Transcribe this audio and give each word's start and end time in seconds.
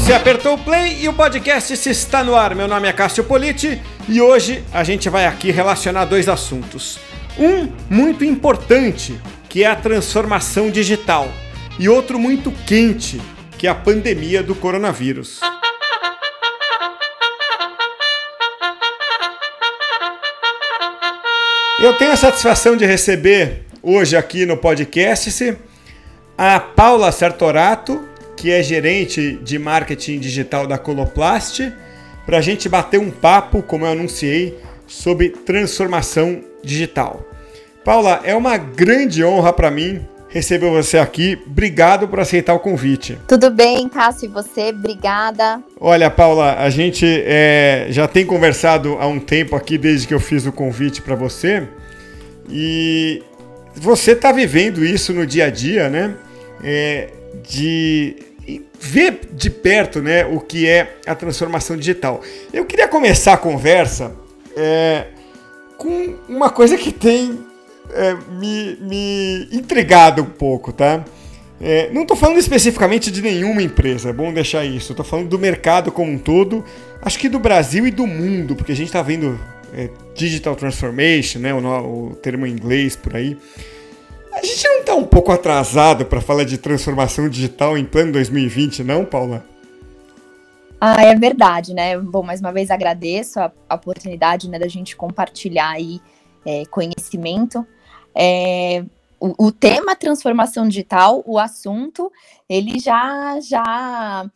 Você 0.00 0.14
apertou 0.14 0.54
o 0.54 0.58
play 0.58 1.02
e 1.02 1.08
o 1.08 1.12
podcast 1.12 1.76
se 1.76 1.90
está 1.90 2.24
no 2.24 2.34
ar. 2.34 2.54
Meu 2.54 2.66
nome 2.66 2.88
é 2.88 2.92
Cássio 2.92 3.22
Politi 3.22 3.80
e 4.08 4.18
hoje 4.20 4.64
a 4.72 4.82
gente 4.82 5.10
vai 5.10 5.26
aqui 5.26 5.50
relacionar 5.50 6.06
dois 6.06 6.26
assuntos. 6.26 6.98
Um 7.38 7.70
muito 7.88 8.24
importante, 8.24 9.20
que 9.46 9.62
é 9.62 9.66
a 9.66 9.76
transformação 9.76 10.70
digital, 10.70 11.28
e 11.78 11.86
outro 11.86 12.18
muito 12.18 12.50
quente, 12.50 13.20
que 13.58 13.66
é 13.66 13.70
a 13.70 13.74
pandemia 13.74 14.42
do 14.42 14.54
coronavírus. 14.54 15.38
Eu 21.78 21.92
tenho 21.98 22.12
a 22.12 22.16
satisfação 22.16 22.74
de 22.74 22.86
receber 22.86 23.66
hoje 23.82 24.16
aqui 24.16 24.46
no 24.46 24.56
podcast 24.56 25.56
a 26.38 26.58
Paula 26.58 27.12
Sertorato, 27.12 28.09
que 28.40 28.50
é 28.50 28.62
gerente 28.62 29.38
de 29.42 29.58
marketing 29.58 30.18
digital 30.18 30.66
da 30.66 30.78
Coloplast, 30.78 31.70
para 32.24 32.38
a 32.38 32.40
gente 32.40 32.70
bater 32.70 32.98
um 32.98 33.10
papo, 33.10 33.62
como 33.62 33.84
eu 33.84 33.90
anunciei, 33.90 34.58
sobre 34.86 35.28
transformação 35.28 36.40
digital. 36.64 37.22
Paula, 37.84 38.22
é 38.24 38.34
uma 38.34 38.56
grande 38.56 39.22
honra 39.22 39.52
para 39.52 39.70
mim 39.70 40.00
receber 40.30 40.70
você 40.70 40.96
aqui. 40.96 41.38
Obrigado 41.46 42.08
por 42.08 42.18
aceitar 42.18 42.54
o 42.54 42.60
convite. 42.60 43.18
Tudo 43.28 43.50
bem, 43.50 43.86
Cássio, 43.90 44.24
e 44.24 44.32
você? 44.32 44.70
Obrigada. 44.70 45.62
Olha, 45.78 46.08
Paula, 46.10 46.54
a 46.60 46.70
gente 46.70 47.04
é, 47.06 47.88
já 47.90 48.08
tem 48.08 48.24
conversado 48.24 48.96
há 48.98 49.06
um 49.06 49.20
tempo 49.20 49.54
aqui, 49.54 49.76
desde 49.76 50.08
que 50.08 50.14
eu 50.14 50.20
fiz 50.20 50.46
o 50.46 50.52
convite 50.52 51.02
para 51.02 51.14
você, 51.14 51.68
e 52.48 53.22
você 53.74 54.12
está 54.12 54.32
vivendo 54.32 54.82
isso 54.82 55.12
no 55.12 55.26
dia 55.26 55.44
a 55.44 55.50
dia, 55.50 55.90
né? 55.90 56.14
É, 56.64 57.10
de 57.42 58.29
ver 58.78 59.20
de 59.32 59.50
perto 59.50 60.00
né, 60.00 60.24
o 60.24 60.40
que 60.40 60.66
é 60.66 60.98
a 61.06 61.14
transformação 61.14 61.76
digital. 61.76 62.22
Eu 62.52 62.64
queria 62.64 62.88
começar 62.88 63.34
a 63.34 63.36
conversa 63.36 64.12
é, 64.56 65.06
com 65.76 66.16
uma 66.28 66.50
coisa 66.50 66.76
que 66.76 66.92
tem 66.92 67.38
é, 67.92 68.14
me, 68.32 68.76
me 68.80 69.48
intrigado 69.52 70.22
um 70.22 70.26
pouco, 70.26 70.72
tá? 70.72 71.04
É, 71.60 71.90
não 71.92 72.02
estou 72.02 72.16
falando 72.16 72.38
especificamente 72.38 73.10
de 73.10 73.20
nenhuma 73.20 73.62
empresa, 73.62 74.08
é 74.08 74.12
bom 74.12 74.32
deixar 74.32 74.64
isso. 74.64 74.92
Estou 74.92 75.04
falando 75.04 75.28
do 75.28 75.38
mercado 75.38 75.92
como 75.92 76.10
um 76.10 76.18
todo, 76.18 76.64
acho 77.02 77.18
que 77.18 77.28
do 77.28 77.38
Brasil 77.38 77.86
e 77.86 77.90
do 77.90 78.06
mundo, 78.06 78.56
porque 78.56 78.72
a 78.72 78.76
gente 78.76 78.86
está 78.86 79.02
vendo 79.02 79.38
é, 79.74 79.90
digital 80.14 80.56
transformation, 80.56 81.38
né, 81.40 81.52
o, 81.52 81.58
o 81.58 82.14
termo 82.16 82.46
em 82.46 82.52
inglês 82.52 82.96
por 82.96 83.14
aí. 83.14 83.36
A 84.40 84.42
gente 84.42 84.66
não 84.66 84.78
está 84.80 84.94
um 84.94 85.04
pouco 85.04 85.30
atrasado 85.30 86.06
para 86.06 86.18
falar 86.18 86.44
de 86.44 86.56
transformação 86.56 87.28
digital 87.28 87.76
em 87.76 87.84
plano 87.84 88.10
2020, 88.12 88.82
não, 88.82 89.04
Paula? 89.04 89.44
Ah, 90.80 91.04
é 91.04 91.14
verdade, 91.14 91.74
né? 91.74 91.98
Bom, 91.98 92.22
mais 92.22 92.40
uma 92.40 92.50
vez 92.50 92.70
agradeço 92.70 93.38
a, 93.38 93.52
a 93.68 93.74
oportunidade 93.74 94.48
né, 94.48 94.58
da 94.58 94.66
gente 94.66 94.96
compartilhar 94.96 95.72
aí 95.72 96.00
é, 96.46 96.64
conhecimento. 96.70 97.66
É, 98.14 98.82
o, 99.20 99.48
o, 99.48 99.52
tema 99.52 99.94
transformação 99.94 100.66
digital, 100.66 101.22
o 101.26 101.38
assunto, 101.38 102.10
ele 102.48 102.78
já 102.78 103.38
já 103.42 104.24
está 104.24 104.30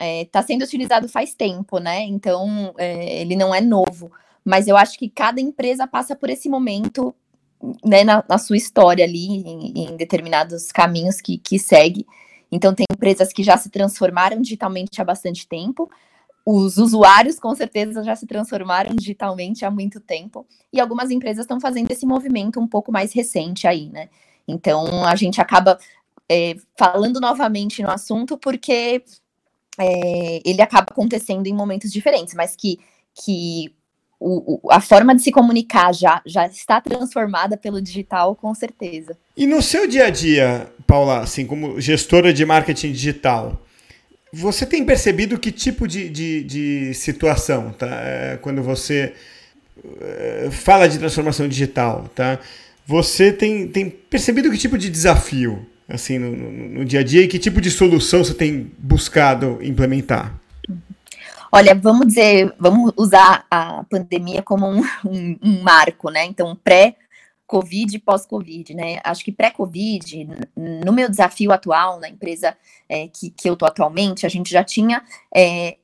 é, 0.00 0.24
tá 0.24 0.42
sendo 0.42 0.64
utilizado 0.64 1.08
faz 1.08 1.32
tempo, 1.32 1.78
né? 1.78 2.02
Então 2.02 2.74
é, 2.76 3.20
ele 3.20 3.36
não 3.36 3.54
é 3.54 3.60
novo. 3.60 4.10
Mas 4.44 4.66
eu 4.66 4.76
acho 4.76 4.98
que 4.98 5.08
cada 5.08 5.40
empresa 5.40 5.86
passa 5.86 6.16
por 6.16 6.28
esse 6.28 6.48
momento 6.48 7.14
né, 7.84 8.04
na, 8.04 8.24
na, 8.28 8.38
sua 8.38 8.56
história 8.56 9.04
ali, 9.04 9.26
em, 9.26 9.72
em 9.84 9.96
determinados 9.96 10.70
caminhos 10.72 11.20
que, 11.20 11.38
que 11.38 11.58
segue. 11.58 12.06
Então, 12.50 12.74
tem 12.74 12.86
empresas 12.90 13.32
que 13.32 13.42
já 13.42 13.56
se 13.56 13.70
transformaram 13.70 14.40
digitalmente 14.40 15.00
há 15.00 15.04
bastante 15.04 15.46
tempo, 15.46 15.90
os 16.46 16.76
usuários 16.76 17.38
com 17.38 17.54
certeza 17.54 18.04
já 18.04 18.14
se 18.14 18.26
transformaram 18.26 18.94
digitalmente 18.94 19.64
há 19.64 19.70
muito 19.70 19.98
tempo, 19.98 20.46
e 20.72 20.78
algumas 20.80 21.10
empresas 21.10 21.44
estão 21.44 21.60
fazendo 21.60 21.90
esse 21.90 22.04
movimento 22.04 22.60
um 22.60 22.66
pouco 22.66 22.92
mais 22.92 23.12
recente 23.12 23.66
aí, 23.66 23.88
né? 23.88 24.08
Então, 24.46 25.04
a 25.06 25.16
gente 25.16 25.40
acaba 25.40 25.78
é, 26.28 26.54
falando 26.78 27.20
novamente 27.20 27.82
no 27.82 27.90
assunto 27.90 28.36
porque 28.36 29.02
é, 29.78 30.42
ele 30.44 30.62
acaba 30.62 30.86
acontecendo 30.90 31.46
em 31.46 31.54
momentos 31.54 31.90
diferentes, 31.90 32.34
mas 32.34 32.54
que, 32.54 32.78
que 33.14 33.74
o, 34.20 34.60
a 34.70 34.80
forma 34.80 35.14
de 35.14 35.22
se 35.22 35.30
comunicar 35.30 35.92
já, 35.92 36.22
já 36.24 36.46
está 36.46 36.80
transformada 36.80 37.56
pelo 37.56 37.80
digital, 37.80 38.34
com 38.34 38.54
certeza. 38.54 39.16
E 39.36 39.46
no 39.46 39.60
seu 39.60 39.86
dia 39.86 40.06
a 40.06 40.10
dia, 40.10 40.66
Paula, 40.86 41.20
assim, 41.20 41.46
como 41.46 41.80
gestora 41.80 42.32
de 42.32 42.44
marketing 42.44 42.92
digital, 42.92 43.60
você 44.32 44.64
tem 44.66 44.84
percebido 44.84 45.38
que 45.38 45.52
tipo 45.52 45.86
de, 45.86 46.08
de, 46.08 46.44
de 46.44 46.94
situação, 46.94 47.72
tá? 47.72 47.88
É, 48.02 48.38
quando 48.40 48.62
você 48.62 49.12
é, 50.00 50.48
fala 50.50 50.88
de 50.88 50.98
transformação 50.98 51.46
digital, 51.46 52.10
tá? 52.14 52.38
Você 52.86 53.32
tem, 53.32 53.68
tem 53.68 53.88
percebido 53.88 54.50
que 54.50 54.58
tipo 54.58 54.76
de 54.76 54.90
desafio, 54.90 55.66
assim, 55.88 56.18
no, 56.18 56.30
no, 56.30 56.50
no 56.50 56.84
dia 56.84 57.00
a 57.00 57.04
dia 57.04 57.22
e 57.22 57.28
que 57.28 57.38
tipo 57.38 57.60
de 57.60 57.70
solução 57.70 58.24
você 58.24 58.34
tem 58.34 58.70
buscado 58.78 59.58
implementar? 59.62 60.38
Olha, 61.56 61.72
vamos 61.72 62.08
dizer, 62.08 62.52
vamos 62.58 62.92
usar 62.96 63.46
a 63.48 63.84
pandemia 63.84 64.42
como 64.42 64.66
um, 64.66 64.82
um, 65.06 65.38
um 65.40 65.62
marco, 65.62 66.10
né? 66.10 66.24
Então, 66.24 66.56
pré-Covid 66.56 67.94
e 67.94 68.00
pós-Covid, 68.00 68.74
né? 68.74 68.98
Acho 69.04 69.24
que 69.24 69.30
pré-Covid, 69.30 70.26
no 70.56 70.92
meu 70.92 71.08
desafio 71.08 71.52
atual, 71.52 72.00
na 72.00 72.08
empresa 72.08 72.56
é, 72.88 73.06
que, 73.06 73.30
que 73.30 73.48
eu 73.48 73.54
tô 73.54 73.64
atualmente, 73.66 74.26
a 74.26 74.28
gente 74.28 74.50
já 74.50 74.64
tinha 74.64 75.04
é, 75.32 75.76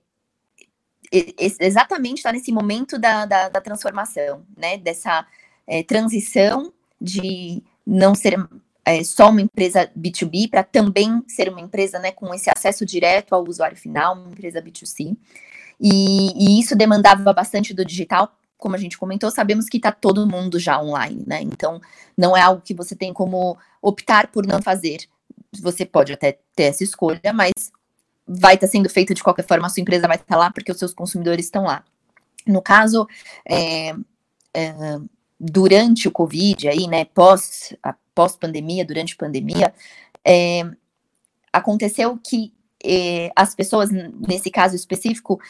exatamente 1.12 2.16
está 2.16 2.32
nesse 2.32 2.50
momento 2.50 2.98
da, 2.98 3.24
da, 3.24 3.48
da, 3.48 3.60
transformação, 3.60 4.42
né? 4.56 4.76
Dessa 4.76 5.24
é, 5.68 5.84
transição 5.84 6.72
de 7.00 7.62
não 7.86 8.12
ser 8.16 8.44
é, 8.84 9.04
só 9.04 9.30
uma 9.30 9.40
empresa 9.40 9.88
B2B 9.96 10.50
para 10.50 10.64
também 10.64 11.22
ser 11.28 11.48
uma 11.48 11.60
empresa 11.60 12.00
né, 12.00 12.10
com 12.10 12.34
esse 12.34 12.50
acesso 12.50 12.84
direto 12.84 13.36
ao 13.36 13.46
usuário 13.46 13.76
final, 13.76 14.14
uma 14.14 14.32
empresa 14.32 14.60
B2C. 14.60 15.16
E, 15.80 16.32
e 16.36 16.60
isso 16.60 16.76
demandava 16.76 17.32
bastante 17.32 17.72
do 17.72 17.84
digital, 17.84 18.36
como 18.58 18.76
a 18.76 18.78
gente 18.78 18.98
comentou, 18.98 19.30
sabemos 19.30 19.66
que 19.66 19.78
está 19.78 19.90
todo 19.90 20.28
mundo 20.28 20.58
já 20.58 20.80
online, 20.80 21.24
né? 21.26 21.40
Então, 21.40 21.80
não 22.16 22.36
é 22.36 22.42
algo 22.42 22.60
que 22.60 22.74
você 22.74 22.94
tem 22.94 23.12
como 23.12 23.56
optar 23.80 24.26
por 24.28 24.46
não 24.46 24.60
fazer. 24.60 24.98
Você 25.62 25.86
pode 25.86 26.12
até 26.12 26.38
ter 26.54 26.64
essa 26.64 26.84
escolha, 26.84 27.32
mas 27.32 27.52
vai 28.28 28.54
estar 28.54 28.66
tá 28.66 28.70
sendo 28.70 28.88
feito 28.88 29.14
de 29.14 29.22
qualquer 29.22 29.46
forma, 29.46 29.66
a 29.66 29.70
sua 29.70 29.80
empresa 29.80 30.06
vai 30.06 30.16
estar 30.16 30.26
tá 30.26 30.36
lá 30.36 30.50
porque 30.52 30.70
os 30.70 30.78
seus 30.78 30.92
consumidores 30.92 31.46
estão 31.46 31.64
lá. 31.64 31.82
No 32.46 32.62
caso, 32.62 33.06
é, 33.48 33.94
é, 34.54 34.74
durante 35.38 36.06
o 36.06 36.12
Covid, 36.12 36.68
aí, 36.68 36.86
né, 36.86 37.06
pós, 37.06 37.74
pós 38.14 38.36
pandemia, 38.36 38.84
durante 38.84 39.14
a 39.14 39.16
pandemia, 39.16 39.74
é, 40.24 40.62
aconteceu 41.52 42.18
que 42.22 42.52
as 43.36 43.54
pessoas, 43.54 43.90
nesse 43.90 44.50
caso 44.50 44.74
específico, 44.74 45.40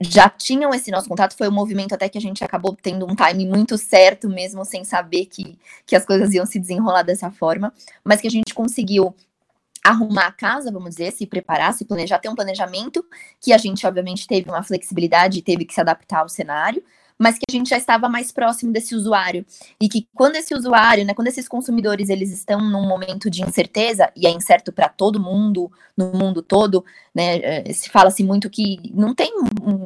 já 0.00 0.28
tinham 0.28 0.74
esse 0.74 0.90
nosso 0.90 1.08
contato, 1.08 1.36
foi 1.36 1.48
um 1.48 1.52
movimento 1.52 1.94
até 1.94 2.08
que 2.08 2.18
a 2.18 2.20
gente 2.20 2.44
acabou 2.44 2.76
tendo 2.80 3.06
um 3.06 3.14
time 3.14 3.46
muito 3.46 3.78
certo, 3.78 4.28
mesmo 4.28 4.64
sem 4.64 4.84
saber 4.84 5.26
que, 5.26 5.58
que 5.86 5.96
as 5.96 6.04
coisas 6.04 6.32
iam 6.34 6.44
se 6.44 6.58
desenrolar 6.58 7.02
dessa 7.02 7.30
forma, 7.30 7.72
mas 8.04 8.20
que 8.20 8.26
a 8.26 8.30
gente 8.30 8.52
conseguiu 8.52 9.14
arrumar 9.82 10.26
a 10.26 10.32
casa, 10.32 10.72
vamos 10.72 10.90
dizer, 10.90 11.12
se 11.12 11.26
preparar, 11.26 11.72
se 11.72 11.84
planejar, 11.84 12.18
ter 12.18 12.28
um 12.28 12.34
planejamento, 12.34 13.04
que 13.40 13.52
a 13.52 13.58
gente, 13.58 13.86
obviamente, 13.86 14.26
teve 14.26 14.50
uma 14.50 14.62
flexibilidade 14.62 15.38
e 15.38 15.42
teve 15.42 15.64
que 15.64 15.72
se 15.72 15.80
adaptar 15.80 16.20
ao 16.20 16.28
cenário, 16.28 16.82
mas 17.18 17.38
que 17.38 17.44
a 17.48 17.52
gente 17.52 17.70
já 17.70 17.76
estava 17.76 18.08
mais 18.08 18.30
próximo 18.30 18.72
desse 18.72 18.94
usuário 18.94 19.44
e 19.80 19.88
que 19.88 20.06
quando 20.14 20.36
esse 20.36 20.54
usuário, 20.54 21.04
né, 21.04 21.14
quando 21.14 21.28
esses 21.28 21.48
consumidores 21.48 22.08
eles 22.08 22.30
estão 22.30 22.60
num 22.60 22.86
momento 22.86 23.30
de 23.30 23.42
incerteza 23.42 24.10
e 24.14 24.26
é 24.26 24.30
incerto 24.30 24.72
para 24.72 24.88
todo 24.88 25.20
mundo, 25.20 25.70
no 25.96 26.12
mundo 26.12 26.42
todo, 26.42 26.84
né, 27.14 27.38
eh, 27.42 27.72
se 27.72 27.88
fala 27.88 28.08
assim 28.08 28.24
muito 28.24 28.50
que 28.50 28.92
não 28.94 29.14
tem 29.14 29.32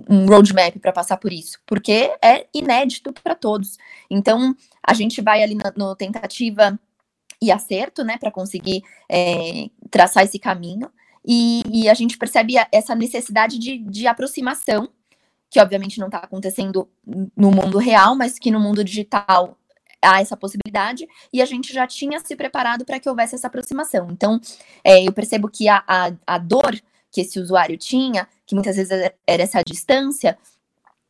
um, 0.08 0.26
roadmap 0.26 0.76
para 0.80 0.92
passar 0.92 1.16
por 1.16 1.32
isso, 1.32 1.58
porque 1.64 2.12
é 2.22 2.46
inédito 2.52 3.12
para 3.12 3.34
todos. 3.34 3.78
Então 4.10 4.54
a 4.82 4.94
gente 4.94 5.20
vai 5.20 5.42
ali 5.42 5.56
no 5.76 5.94
tentativa 5.94 6.78
e 7.42 7.50
acerto, 7.50 8.04
né, 8.04 8.18
para 8.18 8.30
conseguir 8.30 8.82
é, 9.08 9.70
traçar 9.90 10.24
esse 10.24 10.38
caminho. 10.38 10.90
E, 11.24 11.62
e, 11.70 11.88
a 11.88 11.94
gente 11.94 12.16
percebe 12.16 12.54
essa 12.72 12.94
necessidade 12.94 13.58
de, 13.58 13.78
de 13.78 14.06
aproximação 14.06 14.88
que 15.50 15.60
obviamente 15.60 15.98
não 15.98 16.06
está 16.06 16.18
acontecendo 16.18 16.88
no 17.36 17.50
mundo 17.50 17.76
real, 17.76 18.14
mas 18.14 18.38
que 18.38 18.50
no 18.50 18.60
mundo 18.60 18.84
digital 18.84 19.58
há 20.02 20.20
essa 20.20 20.36
possibilidade, 20.36 21.06
e 21.32 21.42
a 21.42 21.44
gente 21.44 21.74
já 21.74 21.86
tinha 21.86 22.20
se 22.20 22.34
preparado 22.34 22.86
para 22.86 22.98
que 22.98 23.08
houvesse 23.08 23.34
essa 23.34 23.48
aproximação. 23.48 24.08
Então, 24.10 24.40
é, 24.82 25.06
eu 25.06 25.12
percebo 25.12 25.50
que 25.50 25.68
a, 25.68 25.82
a, 25.86 26.12
a, 26.26 26.38
dor 26.38 26.80
que 27.10 27.20
esse 27.20 27.38
usuário 27.38 27.76
tinha, 27.76 28.26
que 28.46 28.54
muitas 28.54 28.76
vezes 28.76 28.90
era 29.26 29.42
essa 29.42 29.62
distância, 29.62 30.38